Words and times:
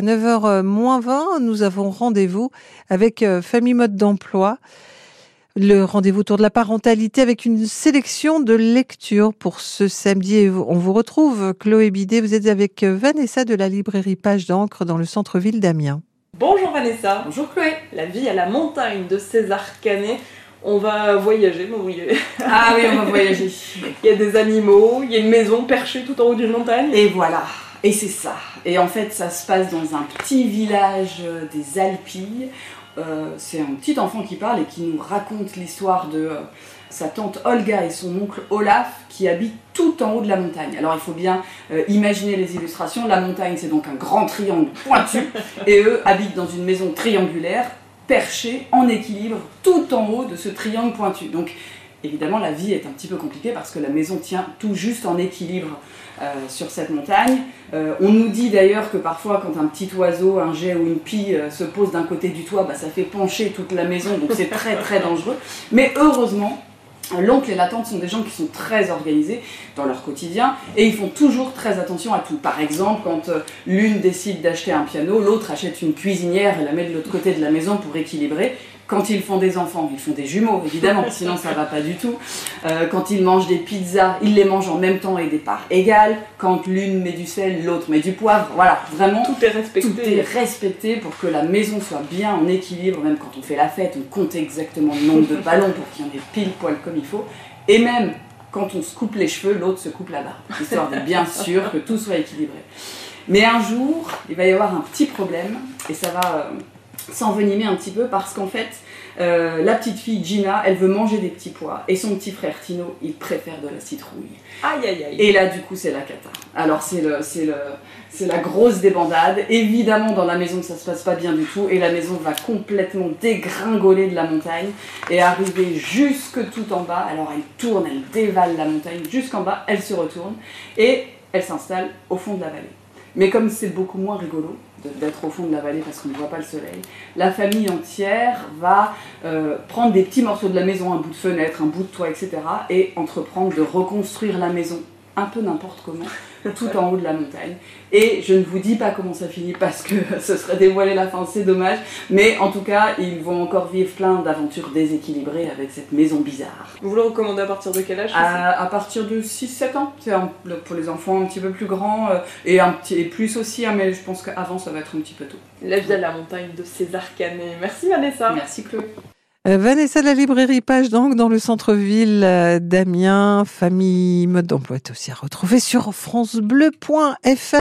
À 0.00 0.02
9h 0.02 0.62
moins 0.62 0.98
20, 0.98 1.40
nous 1.40 1.62
avons 1.62 1.90
rendez-vous 1.90 2.50
avec 2.88 3.22
euh, 3.22 3.42
Famille 3.42 3.74
Mode 3.74 3.96
d'Emploi. 3.96 4.56
Le 5.56 5.84
rendez-vous 5.84 6.20
autour 6.20 6.38
de 6.38 6.42
la 6.42 6.48
parentalité 6.48 7.20
avec 7.20 7.44
une 7.44 7.66
sélection 7.66 8.40
de 8.40 8.54
lectures 8.54 9.34
pour 9.34 9.60
ce 9.60 9.88
samedi. 9.88 10.48
On 10.48 10.78
vous 10.78 10.94
retrouve, 10.94 11.52
Chloé 11.52 11.90
Bidet. 11.90 12.22
Vous 12.22 12.32
êtes 12.32 12.46
avec 12.46 12.82
Vanessa 12.82 13.44
de 13.44 13.54
la 13.54 13.68
librairie 13.68 14.16
Page 14.16 14.46
d'encre 14.46 14.86
dans 14.86 14.96
le 14.96 15.04
centre-ville 15.04 15.60
d'Amiens. 15.60 16.00
Bonjour 16.38 16.70
Vanessa. 16.72 17.24
Bonjour 17.26 17.52
Chloé. 17.52 17.74
La 17.92 18.06
vie 18.06 18.26
à 18.26 18.32
la 18.32 18.48
montagne 18.48 19.06
de 19.06 19.18
César 19.18 19.82
Canet. 19.82 20.16
On 20.64 20.78
va 20.78 21.16
voyager, 21.16 21.68
Ah 22.42 22.72
oui, 22.74 22.84
on 22.90 22.96
va 22.96 23.04
voyager. 23.04 23.50
il 24.02 24.08
y 24.08 24.12
a 24.14 24.16
des 24.16 24.34
animaux, 24.34 25.02
il 25.04 25.12
y 25.12 25.16
a 25.16 25.18
une 25.18 25.28
maison 25.28 25.64
perchée 25.64 26.04
tout 26.06 26.18
en 26.22 26.28
haut 26.28 26.34
d'une 26.34 26.52
montagne. 26.52 26.88
Et 26.94 27.08
voilà. 27.08 27.42
Et 27.82 27.92
c'est 27.92 28.08
ça. 28.08 28.36
Et 28.64 28.78
en 28.78 28.88
fait, 28.88 29.12
ça 29.12 29.30
se 29.30 29.46
passe 29.46 29.70
dans 29.70 29.96
un 29.96 30.02
petit 30.02 30.44
village 30.44 31.22
des 31.52 31.78
Alpilles. 31.78 32.50
Euh, 32.98 33.30
c'est 33.38 33.60
un 33.60 33.74
petit 33.80 33.98
enfant 33.98 34.22
qui 34.22 34.36
parle 34.36 34.60
et 34.60 34.64
qui 34.64 34.82
nous 34.82 35.00
raconte 35.00 35.56
l'histoire 35.56 36.08
de 36.08 36.18
euh, 36.18 36.40
sa 36.88 37.06
tante 37.06 37.40
Olga 37.44 37.84
et 37.84 37.90
son 37.90 38.14
oncle 38.20 38.40
Olaf 38.50 38.88
qui 39.08 39.28
habitent 39.28 39.54
tout 39.72 40.02
en 40.02 40.14
haut 40.14 40.20
de 40.20 40.28
la 40.28 40.36
montagne. 40.36 40.76
Alors 40.76 40.94
il 40.94 41.00
faut 41.00 41.12
bien 41.12 41.42
euh, 41.70 41.84
imaginer 41.88 42.36
les 42.36 42.56
illustrations. 42.56 43.06
La 43.06 43.20
montagne, 43.20 43.54
c'est 43.56 43.68
donc 43.68 43.86
un 43.86 43.94
grand 43.94 44.26
triangle 44.26 44.70
pointu 44.84 45.18
et 45.66 45.80
eux 45.82 46.00
habitent 46.04 46.34
dans 46.34 46.48
une 46.48 46.64
maison 46.64 46.92
triangulaire 46.92 47.70
perchée 48.08 48.66
en 48.72 48.88
équilibre 48.88 49.38
tout 49.62 49.94
en 49.94 50.08
haut 50.08 50.24
de 50.24 50.34
ce 50.34 50.48
triangle 50.48 50.92
pointu. 50.92 51.26
Donc 51.26 51.52
évidemment, 52.04 52.38
la 52.38 52.52
vie 52.52 52.72
est 52.72 52.86
un 52.86 52.90
petit 52.90 53.06
peu 53.06 53.16
compliquée 53.16 53.52
parce 53.52 53.70
que 53.70 53.78
la 53.78 53.88
maison 53.88 54.16
tient 54.16 54.46
tout 54.58 54.74
juste 54.74 55.06
en 55.06 55.18
équilibre 55.18 55.78
euh, 56.22 56.32
sur 56.48 56.70
cette 56.70 56.90
montagne. 56.90 57.38
Euh, 57.72 57.94
on 58.00 58.10
nous 58.10 58.28
dit 58.28 58.50
d'ailleurs 58.50 58.90
que 58.90 58.96
parfois, 58.96 59.42
quand 59.42 59.60
un 59.60 59.66
petit 59.66 59.88
oiseau, 59.96 60.38
un 60.38 60.52
jet 60.52 60.74
ou 60.74 60.86
une 60.86 60.98
pie 60.98 61.34
euh, 61.34 61.50
se 61.50 61.64
pose 61.64 61.92
d'un 61.92 62.02
côté 62.02 62.28
du 62.28 62.42
toit, 62.44 62.64
bah, 62.64 62.74
ça 62.74 62.88
fait 62.88 63.02
pencher 63.02 63.50
toute 63.50 63.72
la 63.72 63.84
maison, 63.84 64.18
donc 64.18 64.30
c'est 64.34 64.50
très 64.50 64.76
très 64.76 65.00
dangereux. 65.00 65.36
Mais 65.72 65.92
heureusement, 65.96 66.62
L'oncle 67.18 67.50
et 67.50 67.56
la 67.56 67.66
tante 67.66 67.86
sont 67.86 67.98
des 67.98 68.06
gens 68.06 68.22
qui 68.22 68.30
sont 68.30 68.46
très 68.46 68.92
organisés 68.92 69.42
dans 69.74 69.84
leur 69.84 70.04
quotidien 70.04 70.54
et 70.76 70.86
ils 70.86 70.94
font 70.94 71.08
toujours 71.08 71.52
très 71.52 71.80
attention 71.80 72.14
à 72.14 72.20
tout. 72.20 72.36
Par 72.36 72.60
exemple, 72.60 73.00
quand 73.02 73.28
l'une 73.66 73.98
décide 73.98 74.42
d'acheter 74.42 74.70
un 74.70 74.82
piano, 74.82 75.18
l'autre 75.18 75.50
achète 75.50 75.82
une 75.82 75.92
cuisinière 75.92 76.60
et 76.60 76.64
la 76.64 76.70
met 76.70 76.84
de 76.84 76.94
l'autre 76.94 77.10
côté 77.10 77.32
de 77.32 77.40
la 77.40 77.50
maison 77.50 77.78
pour 77.78 77.96
équilibrer. 77.96 78.56
Quand 78.90 79.08
ils 79.08 79.22
font 79.22 79.36
des 79.36 79.56
enfants, 79.56 79.88
ils 79.92 80.00
font 80.00 80.10
des 80.10 80.26
jumeaux, 80.26 80.62
évidemment, 80.66 81.04
sinon 81.10 81.36
ça 81.36 81.52
va 81.52 81.64
pas 81.64 81.80
du 81.80 81.94
tout. 81.94 82.16
Euh, 82.66 82.88
quand 82.88 83.12
ils 83.12 83.22
mangent 83.22 83.46
des 83.46 83.58
pizzas, 83.58 84.18
ils 84.20 84.34
les 84.34 84.42
mangent 84.42 84.68
en 84.68 84.78
même 84.78 84.98
temps 84.98 85.16
et 85.16 85.28
des 85.28 85.38
parts 85.38 85.64
égales. 85.70 86.16
Quand 86.38 86.66
l'une 86.66 87.00
met 87.00 87.12
du 87.12 87.24
sel, 87.24 87.64
l'autre 87.64 87.88
met 87.88 88.00
du 88.00 88.10
poivre. 88.10 88.48
Voilà, 88.56 88.80
vraiment. 88.92 89.22
Tout 89.24 89.44
est 89.44 89.50
respecté. 89.50 89.88
Tout 89.88 90.00
est 90.00 90.22
respecté 90.22 90.96
pour 90.96 91.16
que 91.16 91.28
la 91.28 91.44
maison 91.44 91.80
soit 91.80 92.02
bien 92.10 92.34
en 92.34 92.48
équilibre. 92.48 93.00
Même 93.04 93.16
quand 93.16 93.30
on 93.38 93.42
fait 93.42 93.54
la 93.54 93.68
fête, 93.68 93.96
on 93.96 94.02
compte 94.10 94.34
exactement 94.34 94.92
le 95.00 95.06
nombre 95.06 95.28
de 95.28 95.36
ballons 95.44 95.70
pour 95.70 95.88
qu'il 95.92 96.06
y 96.06 96.08
en 96.08 96.12
ait 96.12 96.22
pile 96.32 96.50
poil 96.58 96.74
comme 96.84 96.96
il 96.96 97.04
faut. 97.04 97.24
Et 97.68 97.78
même 97.78 98.14
quand 98.50 98.74
on 98.74 98.82
se 98.82 98.92
coupe 98.96 99.14
les 99.14 99.28
cheveux, 99.28 99.54
l'autre 99.54 99.78
se 99.78 99.88
coupe 99.90 100.10
la 100.10 100.22
barbe, 100.22 100.60
histoire 100.60 100.88
d'être 100.88 101.04
bien 101.04 101.24
sûr 101.24 101.70
que 101.70 101.78
tout 101.78 101.96
soit 101.96 102.16
équilibré. 102.16 102.58
Mais 103.28 103.44
un 103.44 103.62
jour, 103.62 104.10
il 104.28 104.34
va 104.34 104.44
y 104.44 104.50
avoir 104.50 104.74
un 104.74 104.80
petit 104.80 105.06
problème, 105.06 105.58
et 105.88 105.94
ça 105.94 106.10
va 106.10 106.20
euh, 106.34 106.50
s'envenimer 107.12 107.64
un 107.64 107.76
petit 107.76 107.90
peu 107.90 108.06
parce 108.06 108.34
qu'en 108.34 108.46
fait, 108.46 108.68
euh, 109.18 109.62
la 109.62 109.74
petite 109.74 109.98
fille 109.98 110.24
Gina, 110.24 110.62
elle 110.64 110.76
veut 110.76 110.88
manger 110.88 111.18
des 111.18 111.28
petits 111.28 111.50
pois 111.50 111.82
et 111.88 111.96
son 111.96 112.16
petit 112.16 112.30
frère 112.30 112.54
Tino, 112.64 112.96
il 113.02 113.12
préfère 113.14 113.60
de 113.60 113.68
la 113.68 113.80
citrouille. 113.80 114.38
Aïe 114.62 114.88
aïe 114.88 115.04
aïe. 115.04 115.16
Et 115.18 115.32
là, 115.32 115.46
du 115.46 115.60
coup, 115.60 115.76
c'est 115.76 115.90
la 115.90 116.00
cata. 116.00 116.30
Alors, 116.54 116.82
c'est 116.82 117.00
le, 117.00 117.18
c'est 117.20 117.44
le, 117.44 117.54
c'est 118.08 118.26
la 118.26 118.38
grosse 118.38 118.78
débandade. 118.78 119.44
Évidemment, 119.48 120.12
dans 120.12 120.24
la 120.24 120.38
maison, 120.38 120.62
ça 120.62 120.76
se 120.76 120.84
passe 120.84 121.02
pas 121.02 121.16
bien 121.16 121.32
du 121.32 121.44
tout 121.44 121.68
et 121.68 121.78
la 121.78 121.90
maison 121.90 122.14
va 122.14 122.32
complètement 122.32 123.08
dégringoler 123.20 124.08
de 124.08 124.14
la 124.14 124.24
montagne 124.24 124.70
et 125.10 125.20
arriver 125.20 125.74
jusque 125.74 126.50
tout 126.50 126.72
en 126.72 126.82
bas. 126.82 127.06
Alors, 127.10 127.32
elle 127.34 127.42
tourne, 127.58 127.86
elle 127.86 128.02
dévale 128.12 128.56
la 128.56 128.64
montagne 128.64 129.02
jusqu'en 129.10 129.42
bas, 129.42 129.64
elle 129.66 129.82
se 129.82 129.94
retourne 129.94 130.34
et 130.78 131.04
elle 131.32 131.42
s'installe 131.42 131.90
au 132.08 132.16
fond 132.16 132.34
de 132.34 132.42
la 132.42 132.48
vallée. 132.48 132.79
Mais 133.16 133.30
comme 133.30 133.50
c'est 133.50 133.74
beaucoup 133.74 133.98
moins 133.98 134.16
rigolo 134.16 134.56
d'être 134.82 135.24
au 135.24 135.30
fond 135.30 135.46
de 135.46 135.52
la 135.52 135.60
vallée 135.60 135.80
parce 135.80 136.00
qu'on 136.00 136.08
ne 136.08 136.14
voit 136.14 136.28
pas 136.28 136.38
le 136.38 136.44
soleil, 136.44 136.80
la 137.16 137.30
famille 137.30 137.68
entière 137.68 138.48
va 138.58 138.94
euh, 139.24 139.56
prendre 139.68 139.92
des 139.92 140.02
petits 140.02 140.22
morceaux 140.22 140.48
de 140.48 140.54
la 140.54 140.64
maison, 140.64 140.92
un 140.92 140.96
bout 140.96 141.10
de 141.10 141.14
fenêtre, 141.14 141.62
un 141.62 141.66
bout 141.66 141.82
de 141.82 141.88
toit, 141.88 142.08
etc. 142.08 142.30
et 142.70 142.92
entreprendre 142.96 143.54
de 143.54 143.62
reconstruire 143.62 144.38
la 144.38 144.48
maison 144.48 144.80
un 145.16 145.26
peu 145.26 145.40
n'importe 145.40 145.80
comment, 145.84 146.06
tout 146.56 146.76
en 146.76 146.90
haut 146.90 146.96
de 146.96 147.02
la 147.02 147.12
montagne. 147.12 147.56
Et 147.92 148.22
je 148.22 148.34
ne 148.34 148.44
vous 148.44 148.58
dis 148.58 148.76
pas 148.76 148.90
comment 148.90 149.12
ça 149.12 149.28
finit 149.28 149.52
parce 149.52 149.82
que 149.82 149.94
ce 150.20 150.36
serait 150.36 150.56
dévoiler 150.56 150.94
la 150.94 151.08
fin, 151.08 151.26
c'est 151.30 151.42
dommage. 151.42 151.78
Mais 152.08 152.38
en 152.38 152.50
tout 152.50 152.62
cas, 152.62 152.94
ils 152.98 153.20
vont 153.20 153.42
encore 153.42 153.68
vivre 153.68 153.90
plein 153.90 154.22
d'aventures 154.22 154.70
déséquilibrées 154.70 155.50
avec 155.50 155.70
cette 155.70 155.92
maison 155.92 156.20
bizarre. 156.20 156.68
Vous 156.82 156.94
le 156.94 157.02
recommandez 157.02 157.42
à 157.42 157.46
partir 157.46 157.72
de 157.72 157.80
quel 157.80 158.00
âge 158.00 158.12
à, 158.14 158.66
partir 158.66 159.06
de 159.06 159.20
6-7 159.20 159.76
ans. 159.76 159.92
C'est 160.00 160.12
pour 160.64 160.76
les 160.76 160.88
enfants 160.88 161.20
un 161.20 161.26
petit 161.26 161.40
peu 161.40 161.50
plus 161.50 161.66
grands 161.66 162.10
euh, 162.10 162.18
et, 162.44 162.60
un 162.60 162.72
petit, 162.72 163.00
et 163.00 163.04
plus 163.04 163.36
aussi, 163.36 163.66
hein, 163.66 163.74
mais 163.76 163.92
je 163.92 164.02
pense 164.02 164.22
qu'avant 164.22 164.58
ça 164.58 164.70
va 164.70 164.78
être 164.78 164.96
un 164.96 165.00
petit 165.00 165.14
peu 165.14 165.24
tôt. 165.24 165.38
La 165.62 165.78
vie 165.78 165.92
à 165.92 165.98
la 165.98 166.12
montagne 166.12 166.50
de 166.56 166.62
César 166.64 167.14
Canet. 167.16 167.56
Merci 167.60 167.88
Vanessa. 167.88 168.32
Merci 168.32 168.62
Chloé. 168.62 168.94
Euh, 169.48 169.56
Vanessa 169.56 170.02
de 170.02 170.04
la 170.04 170.12
librairie 170.12 170.60
Page 170.60 170.90
donc 170.90 171.14
dans 171.14 171.30
le 171.30 171.38
centre-ville 171.38 172.22
euh, 172.24 172.58
d'Amiens. 172.58 173.46
Famille 173.46 174.26
mode 174.26 174.46
d'emploi 174.46 174.76
est 174.76 174.90
aussi 174.90 175.10
à 175.10 175.14
retrouver 175.14 175.60
sur 175.60 175.94
francebleu.fr. 175.94 177.56